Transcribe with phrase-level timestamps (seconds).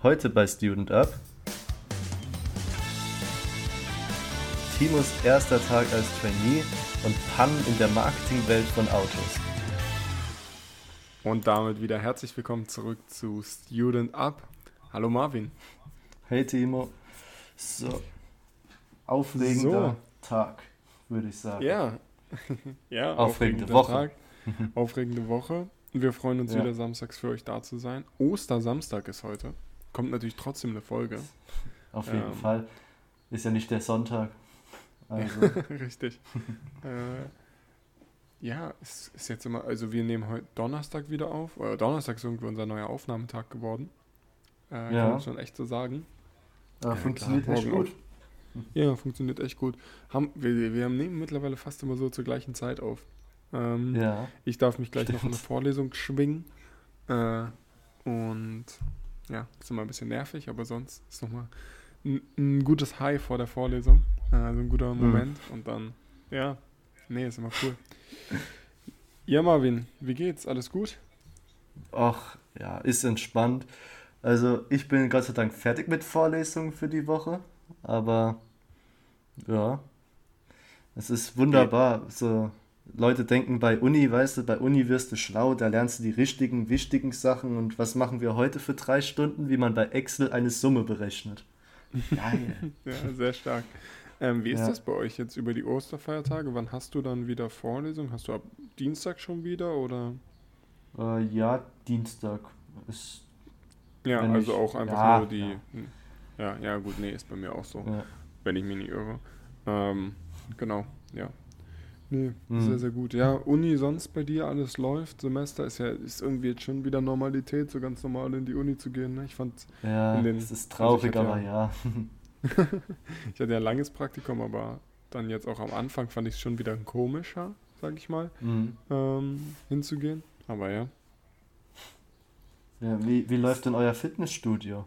[0.00, 1.12] Heute bei Student Up.
[4.78, 6.62] Timos erster Tag als Trainee
[7.04, 9.40] und Pannen in der Marketingwelt von Autos.
[11.24, 14.46] Und damit wieder herzlich willkommen zurück zu Student Up.
[14.92, 15.50] Hallo Marvin.
[16.28, 16.90] Hey Timo.
[17.56, 18.00] So.
[19.04, 20.28] Aufregender so.
[20.28, 20.62] Tag,
[21.08, 21.64] würde ich sagen.
[21.64, 21.98] Ja.
[22.88, 23.92] ja, aufregende Woche.
[23.92, 24.12] Tag,
[24.76, 25.68] aufregende Woche.
[25.92, 26.60] Wir freuen uns ja.
[26.60, 28.04] wieder samstags für euch da zu sein.
[28.18, 29.54] Ostersamstag ist heute.
[29.98, 31.18] Kommt natürlich trotzdem eine Folge.
[31.90, 32.68] Auf jeden ähm, Fall.
[33.32, 34.30] Ist ja nicht der Sonntag.
[35.08, 35.40] Also.
[35.70, 36.20] Richtig.
[36.84, 37.26] äh,
[38.40, 41.56] ja, es ist jetzt immer, also wir nehmen heute Donnerstag wieder auf.
[41.56, 43.90] Oder Donnerstag ist irgendwie unser neuer Aufnahmetag geworden.
[44.70, 45.02] Äh, ja.
[45.02, 46.06] Kann man schon echt so sagen.
[46.84, 47.90] Ja, funktioniert klar, echt gut.
[48.74, 49.76] Ja, funktioniert echt gut.
[50.10, 53.04] Haben, wir, wir nehmen mittlerweile fast immer so zur gleichen Zeit auf.
[53.52, 54.28] Ähm, ja.
[54.44, 55.16] Ich darf mich gleich Stimmt.
[55.16, 56.44] noch in eine Vorlesung schwingen.
[57.08, 57.46] Äh,
[58.04, 58.66] und
[59.28, 61.48] ja, ist immer ein bisschen nervig, aber sonst ist nochmal
[62.04, 64.02] ein, ein gutes High vor der Vorlesung.
[64.30, 65.00] Also ein guter mhm.
[65.00, 65.48] Moment.
[65.48, 65.54] Mhm.
[65.54, 65.94] Und dann,
[66.30, 66.56] ja,
[67.08, 67.74] nee, ist immer cool.
[69.26, 70.46] Ja, Marvin, wie geht's?
[70.46, 70.98] Alles gut?
[71.92, 73.66] Ach, ja, ist entspannt.
[74.22, 77.40] Also, ich bin Gott sei Dank fertig mit Vorlesungen für die Woche.
[77.82, 78.40] Aber,
[79.46, 79.80] ja,
[80.96, 82.06] es ist wunderbar.
[82.08, 82.50] So,
[82.96, 86.10] Leute denken bei Uni, weißt du, bei Uni wirst du schlau, da lernst du die
[86.10, 87.56] richtigen, wichtigen Sachen.
[87.56, 89.48] Und was machen wir heute für drei Stunden?
[89.48, 91.44] Wie man bei Excel eine Summe berechnet.
[92.14, 92.72] Geil.
[92.84, 93.64] ja, sehr stark.
[94.20, 94.68] Ähm, wie ist ja.
[94.68, 96.52] das bei euch jetzt über die Osterfeiertage?
[96.54, 98.10] Wann hast du dann wieder Vorlesung?
[98.10, 98.42] Hast du ab
[98.78, 100.14] Dienstag schon wieder oder?
[100.98, 102.40] Äh, ja, Dienstag
[102.88, 103.22] ist.
[104.04, 105.56] Ja, also ich, auch einfach ja, nur die.
[106.38, 106.44] Ja.
[106.44, 106.58] ja.
[106.58, 107.84] ja, gut, nee, ist bei mir auch so,
[108.42, 109.18] wenn ich mich nicht irre.
[109.66, 110.14] Ähm,
[110.56, 111.28] genau, ja.
[112.10, 112.60] Nee, mhm.
[112.60, 113.12] sehr, sehr gut.
[113.12, 115.20] Ja, Uni sonst bei dir alles läuft.
[115.20, 118.78] Semester ist ja ist irgendwie jetzt schon wieder Normalität, so ganz normal in die Uni
[118.78, 119.14] zu gehen.
[119.14, 119.24] Ne?
[119.26, 121.70] Ich fand ja, den, es ist traurig, also aber ja.
[122.42, 126.40] ich hatte ja ein langes Praktikum, aber dann jetzt auch am Anfang fand ich es
[126.40, 128.76] schon wieder komischer, sag ich mal, mhm.
[128.90, 130.22] ähm, hinzugehen.
[130.46, 130.88] Aber ja.
[132.80, 134.86] ja wie, wie läuft denn euer Fitnessstudio?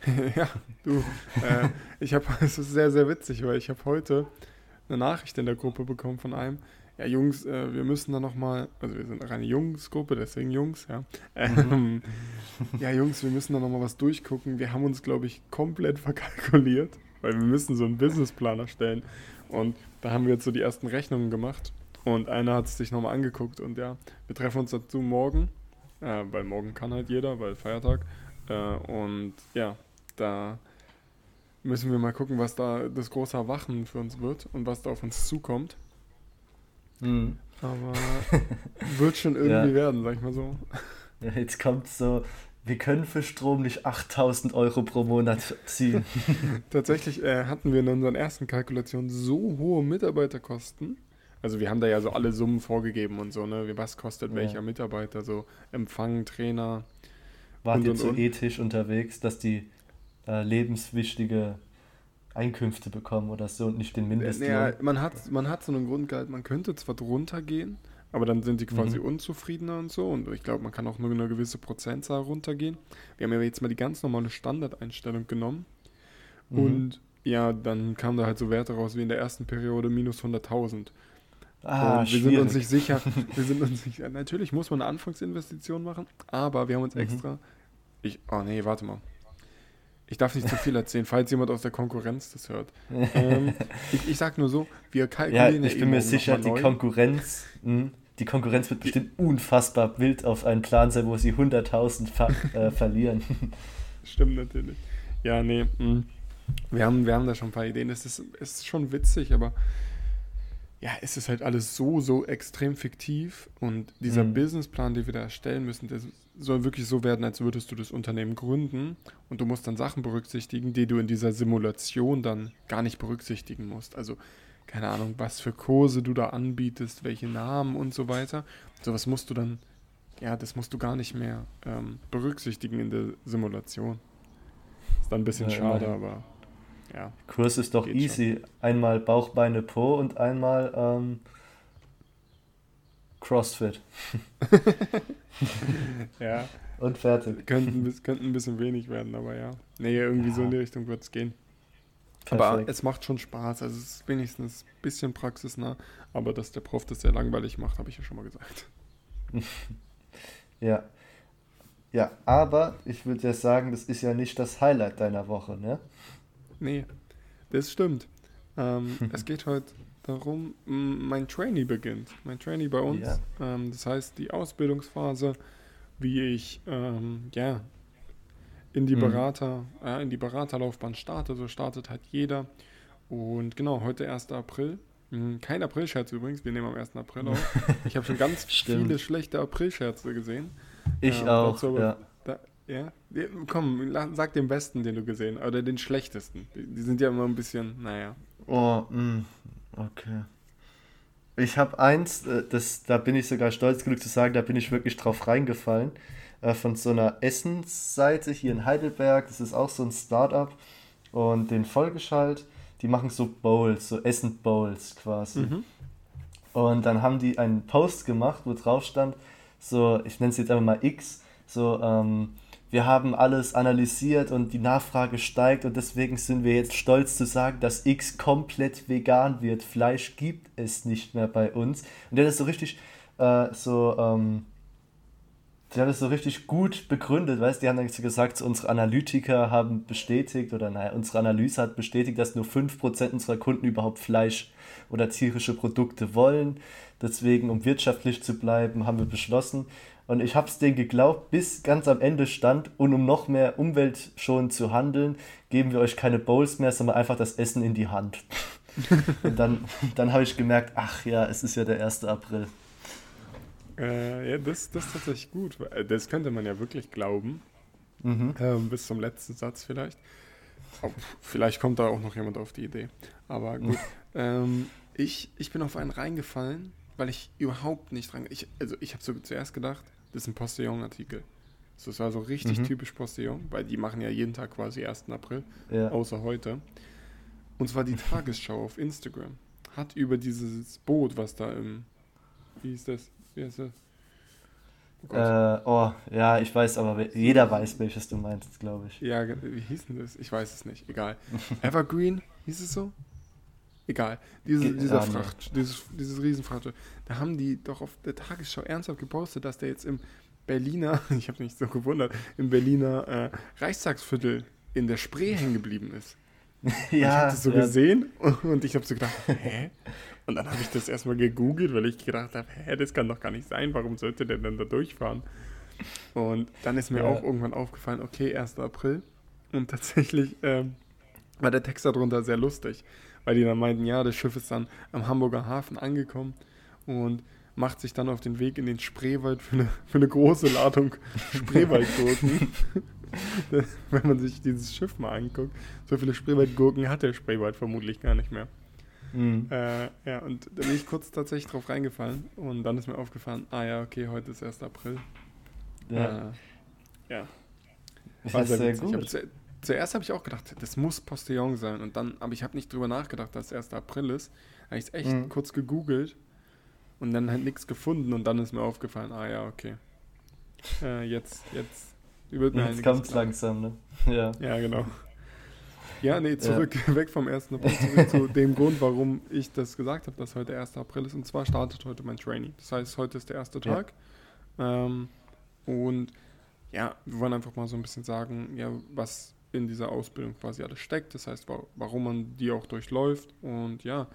[0.36, 0.48] ja,
[0.84, 0.98] du,
[1.42, 1.68] äh,
[2.00, 4.26] ich habe, es ist sehr, sehr witzig, weil ich habe heute
[4.88, 6.58] eine Nachricht in der Gruppe bekommen von einem.
[6.98, 10.88] Ja, Jungs, äh, wir müssen da nochmal, also wir sind auch eine Jungsgruppe, deswegen Jungs,
[10.88, 11.04] ja.
[11.36, 11.72] Mhm.
[11.72, 12.02] Ähm,
[12.80, 14.58] ja, Jungs, wir müssen da nochmal was durchgucken.
[14.58, 16.90] Wir haben uns, glaube ich, komplett verkalkuliert,
[17.20, 19.04] weil wir müssen so einen Businessplan erstellen.
[19.48, 21.72] Und da haben wir jetzt so die ersten Rechnungen gemacht.
[22.04, 23.60] Und einer hat es sich nochmal angeguckt.
[23.60, 23.96] Und ja,
[24.26, 25.48] wir treffen uns dazu morgen,
[26.00, 28.00] äh, weil morgen kann halt jeder, weil Feiertag.
[28.48, 29.76] Äh, und ja,
[30.16, 30.58] da
[31.68, 34.90] müssen wir mal gucken, was da das große Erwachen für uns wird und was da
[34.90, 35.76] auf uns zukommt.
[37.00, 37.36] Mhm.
[37.60, 37.92] Aber
[38.98, 39.74] wird schon irgendwie ja.
[39.74, 40.56] werden, sag ich mal so.
[41.20, 42.24] Ja, jetzt kommt so,
[42.64, 46.04] wir können für Strom nicht 8000 Euro pro Monat ziehen.
[46.70, 50.96] Tatsächlich äh, hatten wir in unseren ersten Kalkulationen so hohe Mitarbeiterkosten.
[51.42, 53.76] Also wir haben da ja so alle Summen vorgegeben und so, ne?
[53.76, 54.36] Was kostet ja.
[54.36, 56.84] welcher Mitarbeiter, so Empfang, Trainer.
[57.62, 59.66] Wart ihr so ethisch unterwegs, dass die
[60.28, 61.58] äh, lebenswichtige
[62.34, 64.50] Einkünfte bekommen oder so und nicht den Mindestlohn.
[64.50, 67.78] Ja, man hat, man hat so einen Grundgehalt, man könnte zwar drunter gehen,
[68.12, 69.06] aber dann sind die quasi mhm.
[69.06, 72.76] unzufriedener und so und ich glaube, man kann auch nur eine gewisse Prozentzahl runtergehen.
[73.16, 75.64] Wir haben ja jetzt mal die ganz normale Standardeinstellung genommen
[76.50, 76.58] mhm.
[76.58, 80.22] und ja, dann kam da halt so Werte raus wie in der ersten Periode minus
[80.22, 80.88] 100.000.
[81.62, 83.00] Ah, und wir sind uns nicht sicher,
[83.34, 87.00] wir sind uns sicher, natürlich muss man eine Anfangsinvestition machen, aber wir haben uns mhm.
[87.00, 87.38] extra,
[88.02, 89.00] ich, oh nee, warte mal,
[90.10, 92.72] ich darf nicht zu viel erzählen, falls jemand aus der Konkurrenz das hört.
[93.14, 93.54] ähm,
[93.92, 95.62] ich, ich sag nur so, wir kalkulieren.
[95.62, 100.24] Ja, ich bin mir sicher, die Konkurrenz, mh, hm, die Konkurrenz wird bestimmt unfassbar wild
[100.24, 103.22] auf einen Plan sein, wo sie 100.000 äh, verlieren.
[104.02, 104.76] Stimmt natürlich.
[105.22, 105.64] Ja, nee.
[105.64, 105.68] Mh.
[105.78, 106.04] Hm.
[106.70, 107.90] Wir haben, wir haben da schon ein paar Ideen.
[107.90, 109.52] Es ist, es ist schon witzig, aber
[110.80, 114.34] ja, es ist halt alles so, so extrem fiktiv und dieser mhm.
[114.34, 116.00] Businessplan, den wir da erstellen müssen, der
[116.38, 118.96] soll wirklich so werden, als würdest du das Unternehmen gründen
[119.28, 123.66] und du musst dann Sachen berücksichtigen, die du in dieser Simulation dann gar nicht berücksichtigen
[123.66, 123.96] musst.
[123.96, 124.16] Also
[124.68, 128.44] keine Ahnung, was für Kurse du da anbietest, welche Namen und so weiter.
[128.82, 129.58] Sowas musst du dann,
[130.20, 133.98] ja, das musst du gar nicht mehr ähm, berücksichtigen in der Simulation.
[135.00, 136.04] Ist dann ein bisschen ja, schade, immerhin.
[136.04, 136.24] aber
[136.94, 137.12] ja.
[137.26, 138.38] Kurs ist doch easy.
[138.40, 138.50] Schon.
[138.60, 141.20] Einmal Bauch, Beine, Po und einmal ähm,
[143.20, 143.80] CrossFit.
[146.20, 146.48] ja.
[146.78, 147.46] Und fertig.
[147.46, 149.50] Könnten, könnten ein bisschen wenig werden, aber ja.
[149.78, 150.34] Nee, irgendwie ja.
[150.34, 151.34] so in die Richtung wird es gehen.
[152.24, 152.42] Perfekt.
[152.42, 153.62] Aber es macht schon Spaß.
[153.62, 155.76] Also es ist wenigstens ein bisschen praxisnah.
[156.12, 158.66] Aber dass der Prof das sehr langweilig macht, habe ich ja schon mal gesagt.
[160.60, 160.84] ja.
[161.90, 165.78] Ja, aber ich würde ja sagen, das ist ja nicht das Highlight deiner Woche, ne?
[166.60, 166.84] Nee,
[167.50, 168.08] das stimmt.
[168.56, 169.72] Ähm, es geht heute
[170.02, 172.10] darum, mein Trainee beginnt.
[172.24, 173.06] Mein Trainee bei uns.
[173.06, 173.54] Ja.
[173.54, 175.34] Ähm, das heißt, die Ausbildungsphase,
[175.98, 177.60] wie ich ähm, ja,
[178.72, 179.00] in die mhm.
[179.00, 181.34] Berater, äh, in die Beraterlaufbahn starte.
[181.34, 182.46] So startet halt jeder.
[183.08, 184.32] Und genau, heute 1.
[184.32, 184.78] April.
[185.10, 186.96] Hm, kein April-Scherz übrigens, wir nehmen am 1.
[186.96, 187.56] April auf.
[187.86, 190.50] Ich habe schon ganz viele schlechte April-Scherze gesehen.
[191.00, 191.96] Ich äh, auch, dazu, ja.
[192.68, 192.92] Ja.
[193.48, 196.46] Komm, sag den besten, den du gesehen hast, oder den schlechtesten.
[196.54, 198.14] Die, sind ja immer ein bisschen, naja.
[198.46, 199.24] Oh, mh, hm,
[199.76, 200.24] okay.
[201.36, 204.56] Ich habe eins, äh, das, da bin ich sogar stolz genug zu sagen, da bin
[204.56, 205.92] ich wirklich drauf reingefallen.
[206.42, 209.26] Äh, von so einer Essensseite hier in Heidelberg.
[209.26, 210.52] Das ist auch so ein Startup.
[211.10, 212.44] Und den Folgeschalt
[212.80, 215.40] die machen so Bowls, so Essen-Bowls quasi.
[215.40, 215.64] Mhm.
[216.52, 219.16] Und dann haben die einen Post gemacht, wo drauf stand,
[219.60, 222.34] so, ich nenne es jetzt einfach mal X, so, ähm,
[222.70, 227.24] wir haben alles analysiert und die Nachfrage steigt und deswegen sind wir jetzt stolz zu
[227.24, 229.62] sagen, dass X komplett vegan wird.
[229.62, 231.82] Fleisch gibt es nicht mehr bei uns.
[232.10, 232.78] Und der ist so richtig
[233.18, 234.46] äh, so ähm,
[235.70, 239.84] Sie haben das so richtig gut begründet, weißt Die haben dann gesagt, unsere Analytiker haben
[239.84, 244.50] bestätigt, oder naja, unsere Analyse hat bestätigt, dass nur 5% unserer Kunden überhaupt Fleisch
[244.88, 246.60] oder tierische Produkte wollen.
[247.02, 249.66] Deswegen, um wirtschaftlich zu bleiben, haben wir beschlossen.
[250.08, 252.70] Und ich habe es denen geglaubt, bis ganz am Ende stand.
[252.78, 255.16] Und um noch mehr umweltschonend zu handeln,
[255.50, 258.24] geben wir euch keine Bowls mehr, sondern einfach das Essen in die Hand.
[259.22, 259.66] und dann,
[259.96, 262.04] dann habe ich gemerkt, ach ja, es ist ja der 1.
[262.04, 262.48] April.
[263.78, 265.60] Äh, ja, das, das ist tatsächlich gut.
[265.72, 267.42] Äh, das könnte man ja wirklich glauben.
[268.02, 268.34] Mhm.
[268.40, 269.98] Ähm, bis zum letzten Satz vielleicht.
[270.80, 270.90] Oh,
[271.20, 272.88] vielleicht kommt da auch noch jemand auf die Idee.
[273.28, 273.76] Aber gut.
[274.14, 278.24] ähm, ich, ich bin auf einen reingefallen, weil ich überhaupt nicht dran.
[278.30, 281.22] Ich, also ich habe so zuerst gedacht, das ist ein Postillon-Artikel.
[281.84, 282.64] Das war so richtig mhm.
[282.64, 285.04] typisch Postillon, weil die machen ja jeden Tag quasi 1.
[285.10, 285.90] April, ja.
[285.90, 286.60] außer heute.
[287.58, 289.36] Und zwar die Tagesschau auf Instagram
[289.76, 291.84] hat über dieses Boot, was da im,
[292.62, 293.10] wie hieß das?
[293.34, 293.72] Wie heißt das?
[295.08, 299.00] Oh, äh, oh, ja, ich weiß, aber jeder weiß, welches du meinst, glaube ich.
[299.00, 300.16] Ja, wie hieß denn das?
[300.16, 300.88] Ich weiß es nicht.
[300.88, 301.16] Egal.
[301.62, 302.90] Evergreen, hieß es so?
[303.88, 304.18] Egal.
[304.44, 306.72] Diese, dieser ja, Fracht, dieses, dieses Riesenfracht.
[307.06, 309.98] Da haben die doch auf der Tagesschau ernsthaft gepostet, dass der jetzt im
[310.46, 313.30] Berliner, ich habe mich so gewundert, im Berliner äh,
[313.64, 314.44] Reichstagsviertel
[314.74, 316.16] in der Spree hängen geblieben ist.
[316.62, 316.72] ja.
[316.90, 317.60] ich habe das so ja.
[317.60, 318.10] gesehen
[318.42, 319.70] und ich habe so gedacht, hä?
[320.26, 323.20] Und dann habe ich das erstmal gegoogelt, weil ich gedacht habe, hä, das kann doch
[323.20, 325.22] gar nicht sein, warum sollte der denn da durchfahren?
[326.12, 327.06] Und dann ist mir ja.
[327.06, 328.58] auch irgendwann aufgefallen, okay, 1.
[328.58, 329.02] April.
[329.52, 330.74] Und tatsächlich ähm,
[331.40, 332.84] war der Text darunter sehr lustig,
[333.28, 336.32] weil die dann meinten, ja, das Schiff ist dann am Hamburger Hafen angekommen
[336.86, 337.22] und
[337.56, 340.94] macht sich dann auf den Weg in den Spreewald für eine, für eine große Ladung
[341.34, 342.48] Spreewaldgurken.
[343.90, 345.54] Wenn man sich dieses Schiff mal anguckt,
[345.84, 348.48] so viele Spreewaldgurken hat der Spreewald vermutlich gar nicht mehr.
[349.12, 349.48] Mhm.
[349.50, 353.46] Äh, ja, und da bin ich kurz tatsächlich drauf reingefallen und dann ist mir aufgefallen,
[353.50, 354.62] ah ja, okay, heute ist 1.
[354.62, 354.96] April.
[355.90, 356.30] Ja.
[356.30, 356.32] Äh,
[357.10, 357.28] ja.
[358.24, 358.94] War sehr, sehr gut.
[358.94, 359.28] Hab, zu,
[359.62, 362.72] zuerst habe ich auch gedacht, das muss Postillon sein und dann, aber ich habe nicht
[362.72, 363.74] drüber nachgedacht, dass es 1.
[363.74, 364.30] April ist.
[364.30, 365.28] Da habe ich es echt mhm.
[365.28, 366.16] kurz gegoogelt
[367.00, 369.76] und dann halt nichts gefunden und dann ist mir aufgefallen, ah ja, okay.
[370.82, 371.94] Äh, jetzt, jetzt
[372.30, 373.72] mir Jetzt kommt es langsam, ne?
[374.06, 374.32] Ja.
[374.40, 374.84] Ja, genau.
[376.02, 376.94] Ja, nee, zurück, ja.
[376.94, 377.52] weg vom 1.
[377.52, 380.76] April, zurück zu dem Grund, warum ich das gesagt habe, dass heute 1.
[380.76, 381.14] April ist.
[381.14, 382.54] Und zwar startet heute mein Training.
[382.56, 383.92] Das heißt, heute ist der erste Tag.
[384.58, 384.86] Ja.
[384.86, 385.08] Ähm,
[385.66, 386.12] und
[386.70, 390.62] ja, wir wollen einfach mal so ein bisschen sagen, ja, was in dieser Ausbildung quasi
[390.62, 391.14] alles steckt.
[391.14, 393.34] Das heißt, warum man die auch durchläuft.
[393.42, 394.06] Und ja,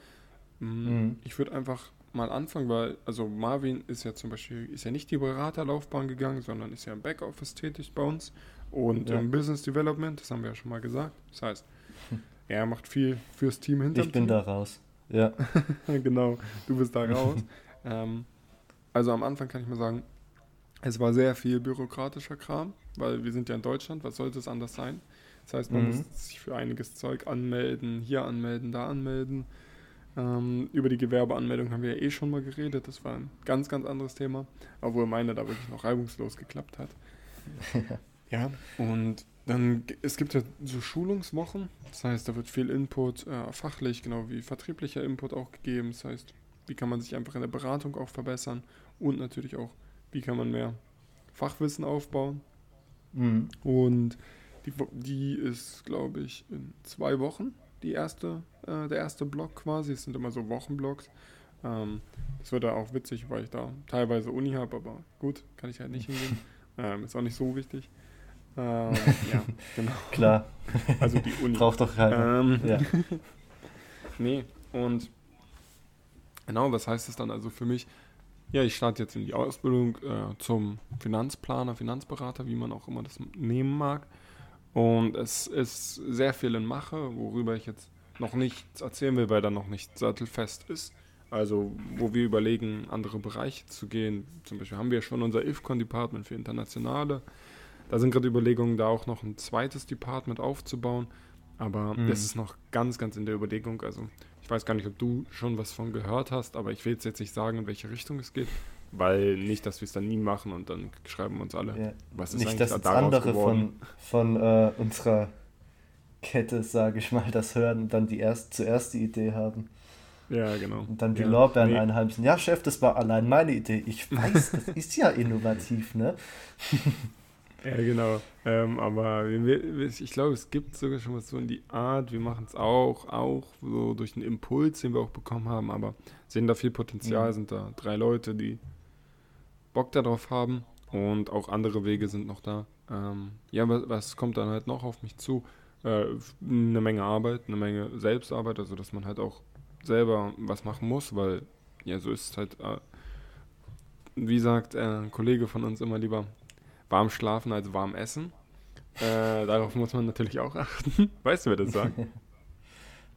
[0.59, 1.19] mm, mhm.
[1.23, 5.09] ich würde einfach mal anfangen, weil, also Marvin ist ja zum Beispiel, ist ja nicht
[5.11, 8.31] die Beraterlaufbahn gegangen, sondern ist ja im Backoffice tätig bei uns
[8.71, 9.19] und ja.
[9.19, 11.15] im Business Development, das haben wir ja schon mal gesagt.
[11.31, 11.65] Das heißt,
[12.47, 14.27] er macht viel fürs Team hinter Ich bin Team.
[14.27, 14.79] da raus.
[15.09, 15.33] Ja.
[15.87, 16.37] genau,
[16.67, 17.43] du bist da raus.
[17.83, 18.25] ähm,
[18.93, 20.03] also am Anfang kann ich mal sagen,
[20.81, 24.47] es war sehr viel bürokratischer Kram, weil wir sind ja in Deutschland, was sollte es
[24.47, 25.01] anders sein?
[25.45, 25.97] Das heißt, man mhm.
[25.97, 29.45] muss sich für einiges Zeug anmelden, hier anmelden, da anmelden.
[30.15, 32.87] Ähm, über die Gewerbeanmeldung haben wir ja eh schon mal geredet.
[32.87, 34.45] Das war ein ganz, ganz anderes Thema,
[34.81, 36.89] obwohl meine da wirklich noch reibungslos geklappt hat.
[38.29, 43.51] ja, und dann, es gibt ja so Schulungswochen, das heißt, da wird viel Input, äh,
[43.51, 45.91] fachlich, genau wie vertrieblicher Input auch gegeben.
[45.91, 46.33] Das heißt,
[46.67, 48.63] wie kann man sich einfach in der Beratung auch verbessern
[48.99, 49.71] und natürlich auch,
[50.11, 50.73] wie kann man mehr
[51.33, 52.41] Fachwissen aufbauen.
[53.11, 53.49] Mhm.
[53.63, 54.17] Und
[54.65, 57.53] die, die ist, glaube ich, in zwei Wochen
[57.83, 59.93] die erste, äh, der erste Block quasi.
[59.93, 61.09] Es sind immer so Wochenblocks.
[61.63, 62.01] Ähm,
[62.39, 65.79] das wird da auch witzig, weil ich da teilweise Uni habe, aber gut, kann ich
[65.79, 66.37] halt nicht hingehen.
[66.75, 67.87] Ähm, ist auch nicht so wichtig.
[68.57, 68.93] Ähm,
[69.31, 69.43] ja,
[69.75, 69.91] genau.
[70.09, 70.47] Klar.
[70.99, 71.55] Also die Uni.
[71.55, 72.39] Braucht doch keiner.
[72.39, 72.79] Ähm, Ja.
[74.17, 75.11] nee, und
[76.47, 77.85] genau, was heißt es dann also für mich?
[78.51, 83.03] Ja, ich starte jetzt in die Ausbildung äh, zum Finanzplaner, Finanzberater, wie man auch immer
[83.03, 84.07] das nehmen mag.
[84.73, 87.89] Und es ist sehr viel in Mache, worüber ich jetzt
[88.19, 90.93] noch nichts erzählen will, weil da noch nicht sattelfest ist.
[91.29, 94.25] Also, wo wir überlegen, andere Bereiche zu gehen.
[94.43, 97.21] Zum Beispiel haben wir schon unser IFCON-Department für Internationale.
[97.89, 101.07] Da sind gerade Überlegungen, da auch noch ein zweites Department aufzubauen.
[101.57, 102.07] Aber Mhm.
[102.07, 103.81] das ist noch ganz, ganz in der Überlegung.
[103.81, 104.07] Also,
[104.41, 107.05] ich weiß gar nicht, ob du schon was von gehört hast, aber ich will jetzt,
[107.05, 108.47] jetzt nicht sagen, in welche Richtung es geht.
[108.95, 111.91] Weil nicht, dass wir es dann nie machen und dann schreiben uns alle, Ja.
[112.11, 113.79] was ist Nicht, eigentlich dass da jetzt andere geworden.
[114.07, 115.29] von, von äh, unserer
[116.21, 119.67] Kette, sage ich mal, das hören und dann die erst, zuerst die Idee haben
[120.29, 120.81] Ja, genau.
[120.87, 121.27] und dann die ja.
[121.27, 121.77] Lorbeeren Nee.
[121.79, 122.23] einheimsen.
[122.23, 123.83] Ja, Chef, das war allein meine Idee.
[123.87, 126.13] Ich weiß, das ist ja innovativ, ne?
[127.65, 128.19] Ja, genau.
[128.43, 132.11] Ähm, aber ich glaube, es gibt sogar schon was so in die Art.
[132.11, 135.95] Wir machen es auch, auch so durch einen Impuls, den wir auch bekommen haben, aber
[136.27, 137.33] sehen da viel Potenzial, Mhm.
[137.33, 138.59] sind da drei Leute, die
[139.73, 142.65] Bock darauf haben und auch andere Wege sind noch da.
[142.89, 145.43] Ähm, ja, was, was kommt dann halt noch auf mich zu?
[145.83, 146.05] Äh,
[146.41, 149.41] eine Menge Arbeit, eine Menge Selbstarbeit, also dass man halt auch
[149.83, 151.43] selber was machen muss, weil
[151.85, 152.77] ja, so ist es halt, äh,
[154.15, 156.25] wie sagt äh, ein Kollege von uns immer lieber,
[156.89, 158.31] warm schlafen als warm essen.
[158.95, 159.01] Äh,
[159.45, 161.09] darauf muss man natürlich auch achten.
[161.23, 161.93] Weißt du, wer das sagt?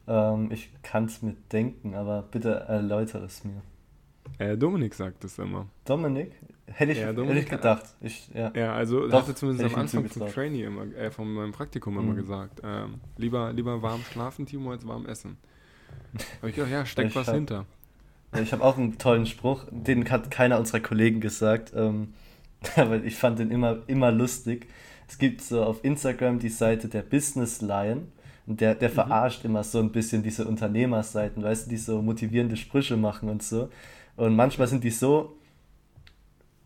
[0.09, 3.61] Ähm, ich kann es mir denken, aber bitte erläutere es mir.
[4.39, 5.67] Äh, Dominik sagt das immer.
[5.85, 6.33] Dominik?
[6.67, 7.85] Hätte ich, Ja, hätte Dominik ich gedacht.
[8.01, 8.51] Ich, ja.
[8.55, 10.29] Ja, also Doch, hatte zumindest am Anfang vom.
[10.29, 12.17] Trainee immer, äh, von meinem Praktikum immer Mhm.
[12.17, 15.39] gesagt, ähm, lieber, lieber warm schlafen, Timo, als warm essen.
[16.41, 17.67] Aber ich gedacht, ja, steckt was hab- hinter.
[18.43, 22.13] Ich habe auch einen tollen Spruch, den hat keiner unserer Kollegen gesagt, ähm,
[22.77, 24.67] aber ich fand den immer, immer lustig.
[25.09, 28.09] Es gibt so auf Instagram die Seite der Business Lion
[28.47, 32.57] und der, der verarscht immer so ein bisschen diese Unternehmerseiten, weißt du, die so motivierende
[32.57, 33.71] Sprüche machen und so.
[34.17, 35.37] Und manchmal sind die so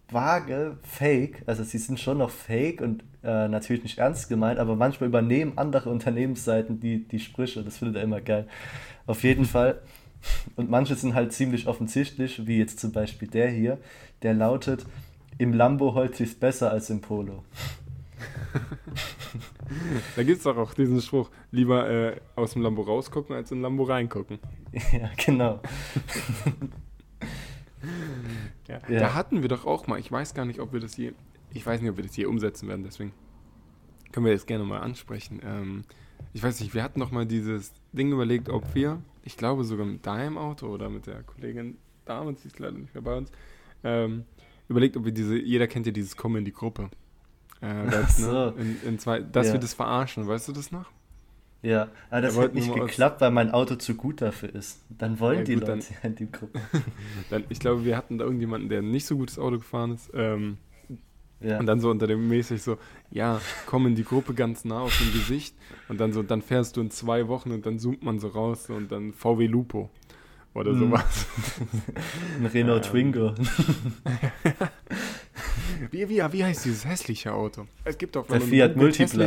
[0.09, 4.77] vage, fake, also sie sind schon noch fake und äh, natürlich nicht ernst gemeint, aber
[4.77, 8.47] manchmal übernehmen andere Unternehmensseiten die, die Sprüche, das findet er immer geil.
[9.07, 9.81] Auf jeden Fall.
[10.57, 13.79] Und manche sind halt ziemlich offensichtlich, wie jetzt zum Beispiel der hier,
[14.23, 14.85] der lautet,
[15.39, 17.45] im Lambo holt sich's besser als im Polo.
[20.17, 23.63] Da gibt es doch auch diesen Spruch, lieber äh, aus dem Lambo rausgucken, als in
[23.63, 24.41] Lambo reingucken.
[24.93, 25.61] ja, genau.
[28.69, 28.79] Ja.
[28.89, 29.01] Ja.
[29.01, 31.13] Da hatten wir doch auch mal, ich weiß gar nicht, ob wir das hier,
[31.53, 33.13] ich weiß nicht, ob wir das hier umsetzen werden, deswegen
[34.13, 35.41] können wir das gerne mal ansprechen.
[35.45, 35.83] Ähm,
[36.33, 39.87] ich weiß nicht, wir hatten noch mal dieses Ding überlegt, ob wir, ich glaube sogar
[39.87, 43.31] mit deinem Auto oder mit der Kollegin damals, die ist leider nicht mehr bei uns,
[43.83, 44.25] ähm,
[44.69, 46.91] überlegt, ob wir diese, jeder kennt ja dieses Kommen in die Gruppe.
[47.61, 48.31] Äh, das, so.
[48.33, 49.53] ne, in, in zwei, dass Ja.
[49.55, 50.91] wir das verarschen, weißt du das noch?
[51.63, 54.81] Ja, aber das Da hat nicht geklappt, weil mein Auto zu gut dafür ist.
[54.89, 56.59] Dann wollen Ja, die gut, Leute dann- ja in die Gruppe.
[57.31, 60.11] Dann, ich glaube, wir hatten da irgendjemanden, der ein nicht so gutes Auto gefahren ist.
[60.15, 60.57] Ähm,
[61.43, 61.59] Ja.
[61.59, 62.77] Und dann so unter dem mäßig so,
[63.11, 65.55] ja, komm in die Gruppe ganz nah auf dem Gesicht
[65.89, 68.69] und dann so, dann fährst du in zwei Wochen und dann zoomt man so raus
[68.69, 69.89] und dann VW Lupo
[70.53, 70.81] oder Mhm.
[70.81, 71.27] sowas.
[72.39, 72.91] Ein Renault Ähm.
[72.91, 73.35] Twingo.
[75.91, 77.67] Wie, wie, wie heißt dieses hässliche Auto?
[77.85, 79.27] Es gibt auch Der Fiat Multipla.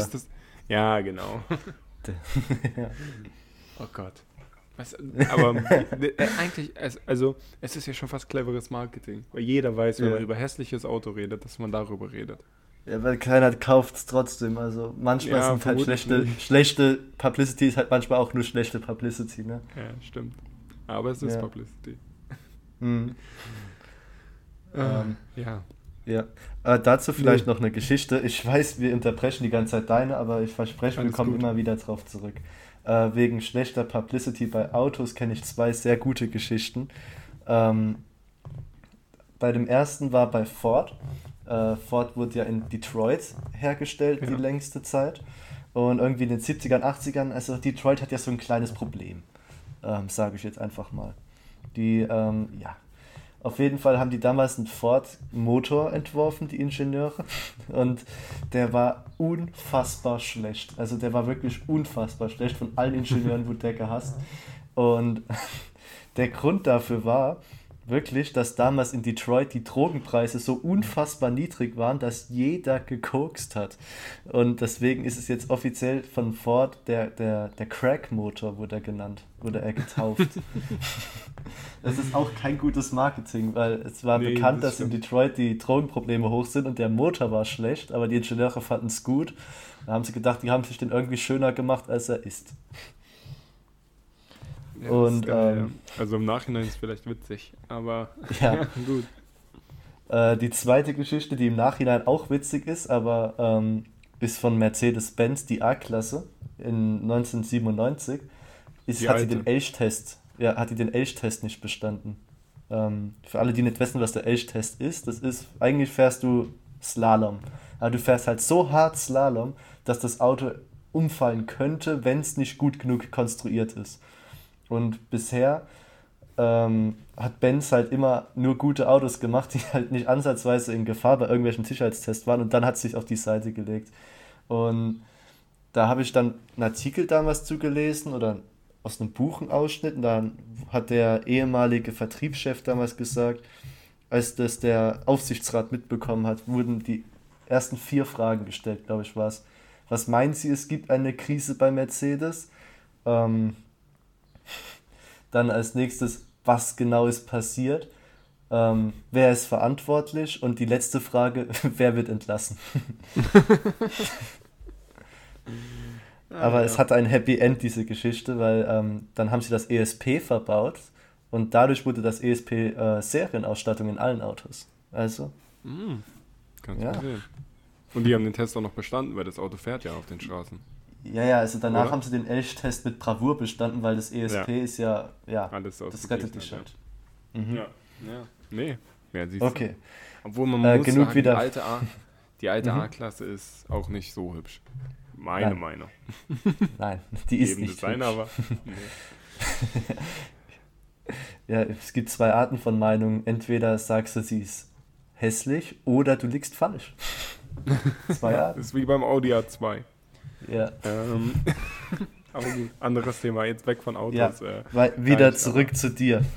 [0.69, 1.43] Ja, genau.
[2.07, 2.89] Ja.
[3.79, 4.13] Oh Gott.
[4.77, 4.95] Was,
[5.29, 6.71] aber äh, eigentlich,
[7.07, 10.13] also es ist ja schon fast cleveres Marketing, weil jeder weiß, wenn Ja.
[10.15, 12.39] man über hässliches Auto redet, dass man darüber redet.
[12.85, 14.57] Ja, weil keiner kauft es trotzdem.
[14.57, 16.41] Also manchmal Ja, sind halt schlechte, nicht.
[16.41, 19.61] schlechte Publicity, ist halt manchmal auch nur schlechte Publicity, ne?
[19.75, 20.35] Ja, stimmt.
[20.87, 21.39] Aber es ist Ja.
[21.41, 21.97] Publicity.
[22.79, 23.15] Mhm.
[24.75, 25.63] Ähm, ja.
[26.05, 26.25] Ja,
[26.63, 27.53] äh, dazu vielleicht Nee.
[27.53, 28.19] noch eine Geschichte.
[28.19, 31.39] Ich weiß, wir unterbrechen die ganze Zeit deine, aber ich verspreche, wir Alles kommen gut.
[31.41, 32.35] immer wieder drauf zurück.
[32.83, 36.89] Äh, wegen schlechter Publicity bei Autos kenne ich zwei sehr gute Geschichten.
[37.47, 37.95] Ähm,
[39.39, 40.95] bei dem ersten war bei Ford.
[41.45, 44.37] Äh, Ford wurde ja in Detroit hergestellt die Ja.
[44.37, 45.21] längste Zeit.
[45.73, 49.23] Und irgendwie in den 70ern, 80ern, also Detroit hat ja so ein kleines Problem,
[49.83, 51.13] ähm, sage ich jetzt einfach mal.
[51.75, 52.75] Die, ähm, ja,
[53.43, 57.25] auf jeden Fall haben die damals einen Ford-Motor entworfen, die Ingenieure.
[57.67, 58.03] Und
[58.53, 60.79] der war unfassbar schlecht.
[60.79, 62.57] Also der war wirklich unfassbar schlecht.
[62.57, 64.15] Von allen Ingenieuren wurde der gehasst.
[64.75, 65.23] Und
[66.17, 67.37] der Grund dafür war,
[67.85, 73.77] wirklich, dass damals in Detroit die Drogenpreise so unfassbar niedrig waren, dass jeder gekokst hat.
[74.25, 79.23] Und deswegen ist es jetzt offiziell von Ford der, der, der Crack-Motor, wurde er genannt,
[79.39, 80.29] wurde er getauft.
[81.83, 85.37] das ist auch kein gutes Marketing, weil es war nee, bekannt, das dass in Detroit
[85.37, 89.33] die Drogenprobleme hoch sind und der Motor war schlecht, aber die Ingenieure fanden es gut.
[89.85, 92.53] Da haben sie gedacht, die haben sich den irgendwie schöner gemacht, als er ist.
[94.83, 95.99] Ja, und geil, ähm, ja.
[95.99, 98.09] also im Nachhinein ist es vielleicht witzig, aber
[98.39, 99.05] ja, gut.
[100.09, 103.85] Äh, die zweite Geschichte, die im Nachhinein auch witzig ist, aber ähm,
[104.19, 108.21] ist von Mercedes-Benz, die A-Klasse in 1997,
[108.85, 109.29] ist, die hat alte.
[109.29, 112.17] sie den Elch-Test, ja, hat die den Elch-Test nicht bestanden.
[112.69, 116.53] Ähm, für alle, die nicht wissen, was der Elch-Test ist, das ist, eigentlich fährst du
[116.81, 117.39] Slalom.
[117.79, 120.51] Aber du fährst halt so hart Slalom, dass das Auto
[120.91, 124.01] umfallen könnte, wenn es nicht gut genug konstruiert ist.
[124.73, 125.67] Und bisher
[126.37, 131.17] ähm, hat Benz halt immer nur gute Autos gemacht, die halt nicht ansatzweise in Gefahr
[131.17, 132.41] bei irgendwelchen Sicherheitstests waren.
[132.41, 133.91] Und dann hat sich auf die Seite gelegt.
[134.47, 135.03] Und
[135.73, 138.37] da habe ich dann einen Artikel damals zugelesen oder
[138.83, 139.95] aus einem Buch einen Ausschnitt.
[139.95, 140.37] Und dann
[140.69, 143.41] hat der ehemalige Vertriebschef damals gesagt,
[144.09, 147.03] als das der Aufsichtsrat mitbekommen hat, wurden die
[147.47, 149.43] ersten vier Fragen gestellt, glaube ich, war es.
[149.89, 152.49] Was meinen Sie, es gibt eine Krise bei Mercedes?
[153.05, 153.55] Ähm,
[155.31, 157.87] dann als nächstes, was genau ist passiert?
[158.51, 160.43] Ähm, wer ist verantwortlich?
[160.43, 162.57] Und die letzte Frage, wer wird entlassen?
[166.29, 166.65] Aber ja.
[166.65, 170.79] es hatte ein Happy End, diese Geschichte, weil ähm, dann haben sie das ESP verbaut
[171.31, 174.67] und dadurch wurde das ESP äh, Serienausstattung in allen Autos.
[174.91, 175.31] Also.
[175.63, 175.95] Mm,
[176.61, 176.93] kannst ja.
[176.99, 177.23] sehen.
[177.93, 180.19] Und die haben den Test auch noch bestanden, weil das Auto fährt ja auf den
[180.19, 180.59] Straßen.
[181.03, 181.91] Ja, ja, also danach Oder?
[181.91, 184.63] haben sie den Elch-Test mit Bravour bestanden, weil das ESP ja.
[184.63, 186.73] ist ja, ja, Alles das rettet dich halt.
[187.33, 187.55] Mhm.
[187.55, 187.67] Ja,
[188.07, 188.77] ja, nee.
[189.11, 189.75] Ja, okay.
[190.23, 191.31] Obwohl man äh, muss genug sagen, wieder.
[191.33, 191.81] die alte A,
[192.41, 192.79] die alte mhm.
[192.79, 194.61] A-Klasse ist auch nicht so hübsch.
[195.15, 195.59] Meine Nein.
[195.59, 195.89] Meinung.
[196.77, 198.05] Nein, die ist nicht Design, hübsch.
[198.05, 198.29] aber
[198.65, 198.75] nee.
[201.53, 203.25] ja, es gibt zwei Arten von Meinungen.
[203.25, 204.71] Entweder sagst du, sie ist
[205.13, 206.95] hässlich oder du liegst falsch.
[208.11, 208.59] zwei Arten.
[208.59, 209.83] Das ist wie beim Audi A2.
[210.47, 210.71] Ja.
[210.83, 211.33] Ähm,
[212.33, 213.45] aber gut, anderes Thema.
[213.45, 214.39] Jetzt weg von Autos.
[214.39, 215.77] Ja, äh, wieder zurück aber.
[215.77, 216.23] zu dir.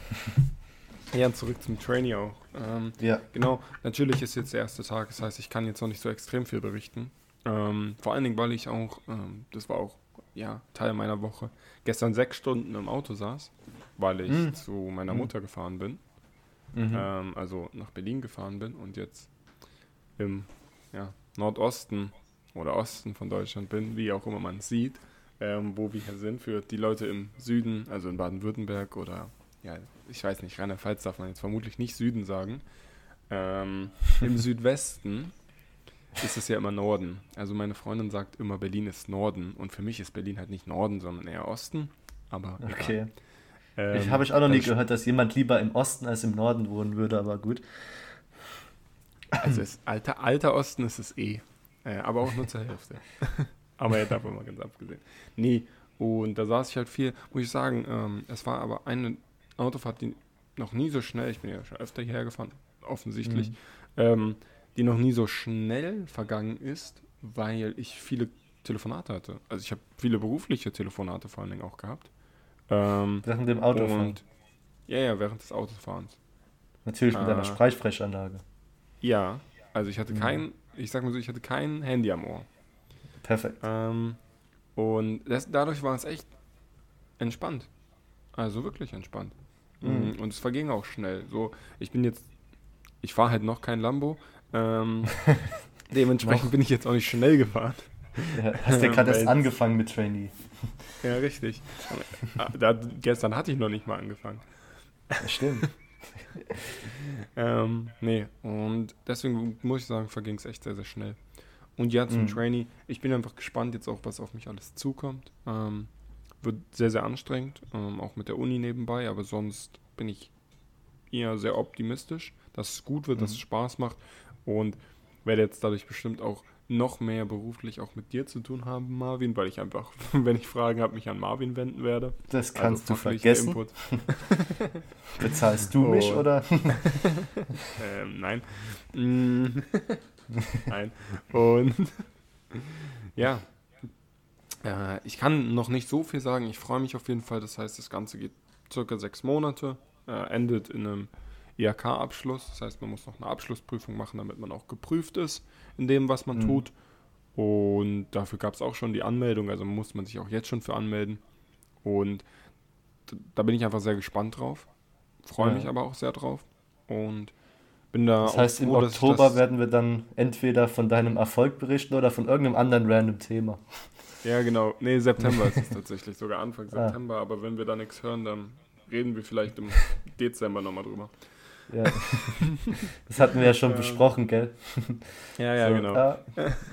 [1.14, 2.35] Ja, zurück zum Trainee auch.
[2.55, 3.20] Ähm, ja.
[3.33, 6.11] Genau, natürlich ist jetzt der erste Tag, das heißt, ich kann jetzt noch nicht so
[6.11, 7.11] extrem viel berichten.
[7.44, 9.96] Ähm, vor allen Dingen, weil ich auch, ähm, das war auch
[10.35, 11.49] ja, Teil meiner Woche,
[11.85, 13.51] gestern sechs Stunden im Auto saß,
[13.96, 14.55] weil ich mhm.
[14.55, 15.18] zu meiner hm.
[15.18, 15.99] Mutter gefahren bin.
[16.75, 16.94] Mhm.
[16.94, 19.31] Ähm, also nach Berlin gefahren bin und jetzt
[20.18, 20.44] im
[20.92, 22.12] ja, Nordosten
[22.59, 24.95] oder Osten von Deutschland bin, wie auch immer man es sieht,
[25.40, 29.31] ähm, wo wir hier sind, für die Leute im Süden, also in Baden-Württemberg oder,
[29.62, 32.61] ja, ich weiß nicht, Rheinland-Pfalz darf man jetzt vermutlich nicht Süden sagen.
[33.31, 33.90] Ähm,
[34.21, 35.33] Im Südwesten
[36.25, 37.19] ist es ja immer Norden.
[37.37, 40.66] Also meine Freundin sagt immer, Berlin ist Norden und für mich ist Berlin halt nicht
[40.66, 41.90] Norden, sondern eher Osten.
[42.31, 43.07] Aber okay.
[43.77, 46.33] Ähm, ich habe ich auch noch nie gehört, dass jemand lieber im Osten als im
[46.33, 47.61] Norden wohnen würde, aber gut.
[49.31, 51.40] Also ist alter, alter Osten ist es eh.
[51.87, 52.96] Äh, aber auch nur zur Hälfte.
[53.79, 55.01] aber ja, davon mal ganz abgesehen.
[55.37, 55.66] Nee,
[55.99, 59.16] und da saß ich halt viel, muss ich sagen, ähm, es war aber eine
[59.57, 60.14] Autofahrt, die
[60.57, 62.51] noch nie so schnell, ich bin ja schon öfter hierher gefahren,
[62.83, 63.57] offensichtlich, mhm.
[63.96, 64.37] ähm,
[64.77, 68.29] die noch nie so schnell vergangen ist, weil ich viele
[68.64, 69.40] Telefonate hatte.
[69.49, 72.11] Also ich habe viele berufliche Telefonate vor allen Dingen auch gehabt.
[72.68, 74.14] Ähm, während dem Autofahren?
[74.88, 76.18] Ja, ja, während des Autofahrens.
[76.85, 78.38] Natürlich mit äh, einer Spreichfrechanlage.
[79.01, 79.40] Ja,
[79.72, 80.18] also ich hatte mhm.
[80.20, 82.44] kein ich sag mal so, ich hatte kein Handy am Ohr.
[83.22, 83.58] Perfekt.
[83.62, 84.16] Ähm,
[84.74, 86.26] und das, dadurch war es echt
[87.18, 87.66] entspannt.
[88.32, 89.32] Also wirklich entspannt.
[89.80, 90.10] Mhm.
[90.10, 91.24] Mm, und es verging auch schnell.
[91.30, 92.24] So, ich bin jetzt,
[93.00, 94.18] ich fahre halt noch kein Lambo.
[94.52, 95.04] Ähm,
[95.90, 97.74] dementsprechend bin ich jetzt auch nicht schnell gefahren.
[98.42, 100.30] Ja, hast du gerade erst angefangen mit Trainee?
[101.02, 101.62] Ja, richtig.
[102.38, 104.40] Ah, da, gestern hatte ich noch nicht mal angefangen.
[105.08, 105.68] Das stimmt.
[107.37, 111.16] ähm, nee, und deswegen muss ich sagen, verging es echt sehr, sehr schnell.
[111.77, 112.27] Und ja, zum mhm.
[112.29, 115.31] Trainee, ich bin einfach gespannt jetzt auch, was auf mich alles zukommt.
[115.47, 115.88] Ähm,
[116.42, 120.31] wird sehr, sehr anstrengend, ähm, auch mit der Uni nebenbei, aber sonst bin ich
[121.11, 123.23] eher sehr optimistisch, dass es gut wird, mhm.
[123.23, 123.97] dass es Spaß macht
[124.45, 124.77] und
[125.25, 129.37] werde jetzt dadurch bestimmt auch noch mehr beruflich auch mit dir zu tun haben, Marvin,
[129.37, 132.12] weil ich einfach, wenn ich Fragen habe, mich an Marvin wenden werde.
[132.31, 133.55] Das also kannst also du vergessen.
[135.20, 135.90] Bezahlst du oh.
[135.90, 136.44] mich oder?
[136.50, 138.42] ähm, nein.
[138.94, 139.62] Mm.
[140.66, 140.92] nein.
[141.33, 141.74] Und
[143.14, 143.40] ja,
[144.64, 146.46] äh, ich kann noch nicht so viel sagen.
[146.46, 147.40] Ich freue mich auf jeden Fall.
[147.40, 148.33] Das heißt, das Ganze geht
[148.72, 149.76] circa sechs Monate,
[150.09, 151.09] äh, endet in einem
[151.59, 152.49] IHK-Abschluss.
[152.49, 155.45] Das heißt, man muss noch eine Abschlussprüfung machen, damit man auch geprüft ist
[155.79, 156.47] in dem, was man mhm.
[156.47, 156.73] tut.
[157.35, 160.62] Und dafür gab es auch schon die Anmeldung, also muss man sich auch jetzt schon
[160.62, 161.19] für anmelden.
[161.85, 162.25] Und
[163.35, 164.66] da bin ich einfach sehr gespannt drauf.
[165.25, 165.55] Freue ja.
[165.55, 166.45] mich aber auch sehr drauf.
[166.88, 167.33] Und
[167.92, 168.25] bin da.
[168.25, 172.29] Das heißt, froh, im Oktober werden wir dann entweder von deinem Erfolg berichten oder von
[172.29, 173.59] irgendeinem anderen random Thema.
[174.25, 174.75] Ja, genau.
[174.81, 176.87] Nee, September ist es tatsächlich, sogar Anfang ah.
[176.87, 177.16] September.
[177.16, 177.23] Ah.
[177.23, 178.53] Aber wenn wir da nichts hören, dann
[178.90, 179.69] reden wir vielleicht im
[180.21, 181.11] Dezember nochmal drüber.
[181.72, 181.85] Ja.
[183.09, 184.55] Das hatten wir ja schon besprochen, gell?
[185.38, 185.94] Ja, ja, so, genau.
[185.94, 186.18] Ja,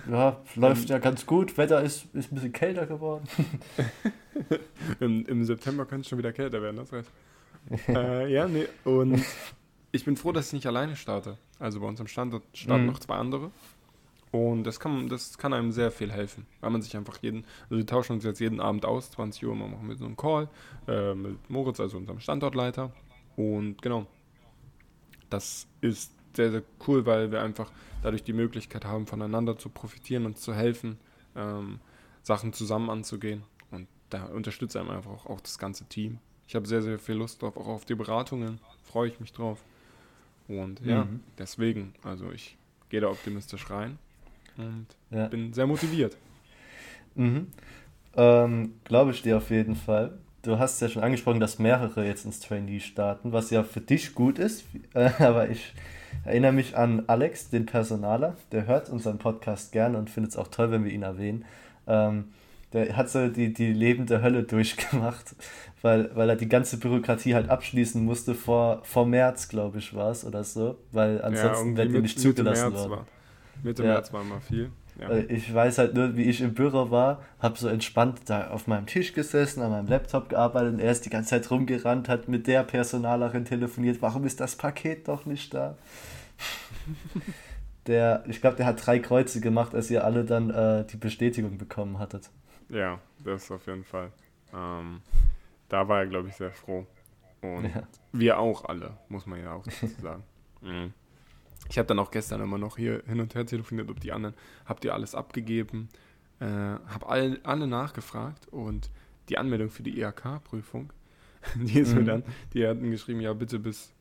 [0.10, 1.58] ja, läuft ja ganz gut.
[1.58, 3.28] Wetter ist, ist ein bisschen kälter geworden.
[5.00, 7.12] Im, Im September könnte es schon wieder kälter werden, das heißt.
[7.90, 8.68] äh, ja, nee.
[8.84, 9.24] Und
[9.92, 11.38] ich bin froh, dass ich nicht alleine starte.
[11.60, 12.92] Also bei uns am Standort starten mhm.
[12.92, 13.52] noch zwei andere.
[14.32, 17.78] Und das kann, das kann einem sehr viel helfen, weil man sich einfach jeden, also
[17.78, 20.50] wir tauschen uns jetzt jeden Abend aus, 20 Uhr, machen wir so einen Call
[20.88, 22.92] äh, mit Moritz, also unserem Standortleiter.
[23.36, 24.08] Und genau,
[25.34, 27.72] das ist sehr, sehr cool, weil wir einfach
[28.04, 30.98] dadurch die Möglichkeit haben, voneinander zu profitieren und zu helfen,
[31.36, 31.80] ähm,
[32.22, 33.44] Sachen zusammen anzugehen.
[33.72, 36.20] Und da unterstützt einem einfach auch, auch das ganze Team.
[36.48, 39.64] Ich habe sehr, sehr viel Lust drauf, auch auf die Beratungen, freue ich mich drauf.
[40.48, 41.22] Und ja, mhm.
[41.38, 42.58] deswegen, also ich
[42.90, 43.98] gehe da optimistisch rein
[44.58, 45.28] und ja.
[45.28, 46.16] bin sehr motiviert.
[47.16, 47.48] Mhm.
[48.16, 52.26] Ähm, Glaube ich dir auf jeden Fall du hast ja schon angesprochen, dass mehrere jetzt
[52.26, 54.66] ins Trainee starten, was ja für dich gut ist.
[54.94, 55.74] Aber ich
[56.26, 60.50] erinnere mich an Alex, den Personaler, der hört unseren Podcast gerne und findet es auch
[60.50, 61.46] toll, wenn wir ihn erwähnen.
[61.88, 62.26] Ähm,
[62.74, 65.36] der hat so die, die lebende Hölle durchgemacht,
[65.82, 70.12] weil, weil er die ganze Bürokratie halt abschließen musste vor, vor März, glaube ich, war
[70.12, 73.06] es oder so, weil ansonsten ja, wird er nicht zugelassen worden.
[73.62, 73.94] Mitte ja.
[73.94, 74.72] März war immer viel.
[75.00, 75.12] Ja.
[75.12, 78.86] Ich weiß halt nur, wie ich im Büro war, habe so entspannt da auf meinem
[78.86, 82.46] Tisch gesessen, an meinem Laptop gearbeitet und er ist die ganze Zeit rumgerannt, hat mit
[82.46, 85.78] der Personalerin telefoniert, warum ist das Paket doch nicht da?
[87.88, 91.58] der, ich glaube, der hat drei Kreuze gemacht, als ihr alle dann äh, die Bestätigung
[91.58, 92.30] bekommen hattet.
[92.70, 94.12] Ja, das auf jeden Fall.
[94.54, 95.02] Ähm,
[95.70, 96.86] da war er, glaube ich, sehr froh.
[97.42, 97.84] Und ja.
[98.12, 99.66] wir auch alle, muss man ja auch
[100.02, 100.24] sagen.
[100.62, 100.94] mhm.
[101.70, 104.36] Ich habe dann auch gestern immer noch hier hin und her telefoniert, ob die anderen,
[104.66, 105.90] habt ihr alles abgegeben?
[106.40, 108.90] Äh, habe all, alle nachgefragt und
[109.30, 110.92] die Anmeldung für die IHK-Prüfung,
[111.56, 112.00] die ist mhm.
[112.00, 112.24] mir dann,
[112.54, 113.93] die hatten geschrieben, ja bitte bis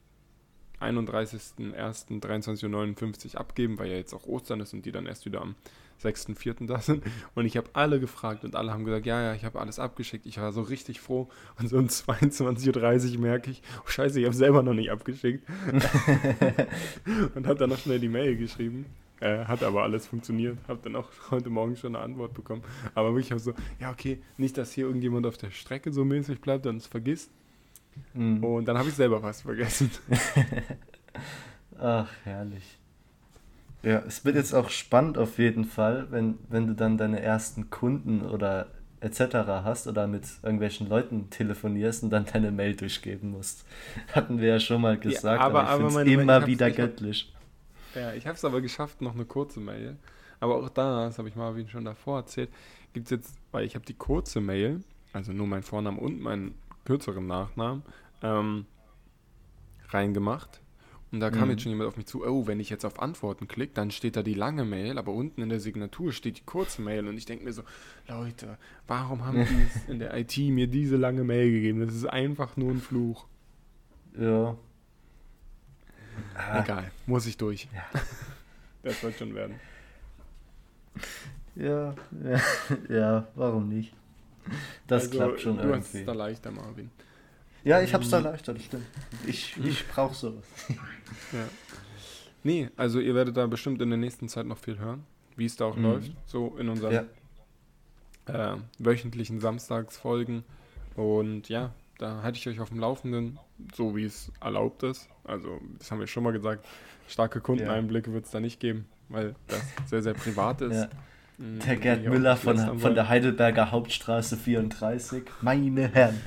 [0.83, 5.55] 31.01.23.59 Uhr abgeben, weil ja jetzt auch Ostern ist und die dann erst wieder am
[6.03, 6.66] 6.4.
[6.66, 7.05] da sind.
[7.35, 10.27] Und ich habe alle gefragt und alle haben gesagt, ja, ja, ich habe alles abgeschickt.
[10.27, 11.29] Ich war so richtig froh.
[11.59, 15.47] Und so um 22.30 Uhr merke ich, oh scheiße, ich habe selber noch nicht abgeschickt.
[17.35, 18.87] und habe dann noch schnell die Mail geschrieben.
[19.21, 20.59] Äh, hat aber alles funktioniert.
[20.66, 22.62] Habe dann auch heute Morgen schon eine Antwort bekommen.
[22.95, 26.40] Aber wirklich habe so, ja, okay, nicht, dass hier irgendjemand auf der Strecke so mäßig
[26.40, 27.31] bleibt und es vergisst.
[28.14, 28.42] Mhm.
[28.44, 29.90] Und dann habe ich selber was vergessen.
[31.78, 32.78] Ach, herrlich.
[33.83, 37.70] Ja, es wird jetzt auch spannend auf jeden Fall, wenn, wenn du dann deine ersten
[37.70, 38.68] Kunden oder
[39.00, 39.35] etc.
[39.64, 43.64] hast oder mit irgendwelchen Leuten telefonierst und dann deine Mail durchgeben musst.
[44.12, 47.33] Hatten wir ja schon mal gesagt, ja, aber, aber ich finde es immer wieder göttlich.
[47.94, 49.96] Hab, ja, ich habe es aber geschafft, noch eine kurze Mail.
[50.38, 52.50] Aber auch da, das habe ich Marvin schon davor erzählt,
[52.92, 54.81] gibt es jetzt, weil ich habe die kurze Mail,
[55.12, 57.83] also nur meinen Vornamen und meinen kürzeren Nachnamen,
[58.23, 58.66] ähm,
[59.88, 60.62] reingemacht
[61.12, 61.51] und da kam mhm.
[61.51, 64.16] jetzt schon jemand auf mich zu, oh, wenn ich jetzt auf Antworten klicke, dann steht
[64.16, 67.07] da die lange Mail, aber unten in der Signatur steht die kurze Mail.
[67.07, 67.62] Und ich denke mir so,
[68.09, 71.81] Leute, warum haben die in der IT mir diese lange Mail gegeben?
[71.81, 73.27] Das ist einfach nur ein Fluch.
[74.18, 74.57] Ja.
[76.55, 77.68] Egal, muss ich durch.
[77.73, 78.01] Ja.
[78.85, 79.61] Das wird schon werden.
[81.55, 82.40] Ja, ja,
[82.88, 83.95] ja, warum nicht?
[84.87, 85.78] Das also, klappt schon du irgendwie.
[85.78, 86.90] Du hast es da leichter, Marvin.
[87.64, 88.85] Ja, ich hab's da ähm, leichter, das stimmt.
[89.26, 90.44] Ich, ich brauch sowas.
[91.33, 91.48] Ja.
[92.42, 95.05] Nee, also ihr werdet da bestimmt in der nächsten Zeit noch viel hören,
[95.37, 95.83] wie es da auch mhm.
[95.85, 96.12] läuft.
[96.26, 97.07] So in unseren
[98.26, 98.55] ja.
[98.55, 100.42] äh, wöchentlichen Samstagsfolgen.
[100.96, 103.38] Und ja, da halte ich euch auf dem Laufenden,
[103.74, 105.09] so wie es erlaubt ist.
[105.24, 106.66] Also, das haben wir schon mal gesagt.
[107.07, 108.14] Starke Kundeneinblicke ja.
[108.14, 110.74] wird es da nicht geben, weil das sehr, sehr privat ist.
[110.74, 110.88] Ja.
[111.38, 115.25] Der Gerd Müller von, von der Heidelberger Hauptstraße 34.
[115.40, 116.21] Meine Herren.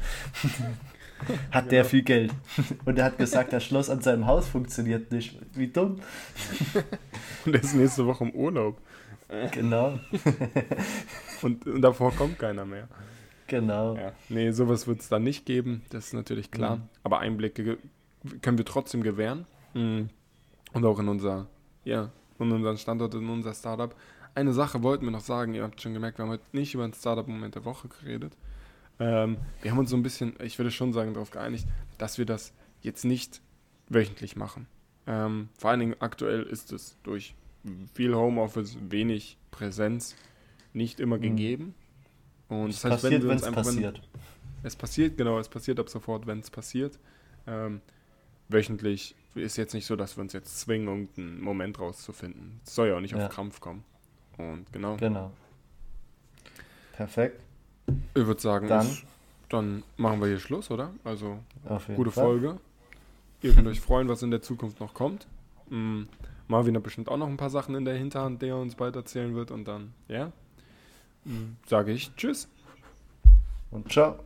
[1.51, 2.33] hat der viel Geld.
[2.85, 5.39] Und er hat gesagt, das Schloss an seinem Haus funktioniert nicht.
[5.53, 6.01] Wie dumm.
[7.45, 8.79] Und er ist nächste Woche im Urlaub.
[9.51, 9.99] Genau.
[11.41, 12.87] Und, und davor kommt keiner mehr.
[13.47, 13.95] Genau.
[13.95, 14.13] Ja.
[14.29, 16.77] Nee, sowas wird es dann nicht geben, das ist natürlich klar.
[16.77, 16.81] Mhm.
[17.03, 17.77] Aber Einblicke
[18.41, 19.45] können wir trotzdem gewähren.
[19.73, 20.09] Mhm.
[20.73, 21.47] Und auch in unser,
[21.83, 23.95] ja, in unseren Standort, in unser Startup.
[24.35, 26.83] Eine Sache wollten wir noch sagen, ihr habt schon gemerkt, wir haben heute nicht über
[26.83, 28.35] ein Startup-Moment der Woche geredet.
[28.99, 31.65] Ähm, wir haben uns so ein bisschen, ich würde schon sagen, darauf geeinigt,
[31.97, 33.41] dass wir das jetzt nicht
[33.87, 34.67] wöchentlich machen.
[35.07, 37.33] Ähm, vor allen Dingen aktuell ist es durch
[37.93, 40.15] viel Homeoffice, wenig Präsenz
[40.73, 41.21] nicht immer mhm.
[41.21, 41.75] gegeben.
[42.49, 44.01] Und es das heißt, passiert, wenn es passiert.
[44.01, 46.99] Wenn, es passiert, genau, es passiert ab sofort, wenn es passiert.
[47.47, 47.79] Ähm,
[48.49, 52.59] wöchentlich ist jetzt nicht so, dass wir uns jetzt zwingen, irgendeinen Moment rauszufinden.
[52.65, 53.25] Es soll ja auch nicht ja.
[53.25, 53.83] auf Krampf kommen.
[54.37, 54.97] Und genau.
[54.97, 55.31] Genau.
[56.93, 57.41] Perfekt.
[58.13, 59.03] Ich würde sagen, dann, ist,
[59.49, 60.91] dann machen wir hier Schluss, oder?
[61.03, 61.39] Also,
[61.95, 62.23] gute Fall.
[62.23, 62.59] Folge.
[63.41, 65.27] Ihr könnt euch freuen, was in der Zukunft noch kommt.
[65.69, 66.07] Mhm.
[66.47, 68.95] Marvin hat bestimmt auch noch ein paar Sachen in der Hinterhand, die er uns bald
[68.95, 69.51] erzählen wird.
[69.51, 70.31] Und dann, ja,
[71.25, 71.57] mhm.
[71.67, 72.47] sage ich Tschüss.
[73.71, 74.19] Und ciao.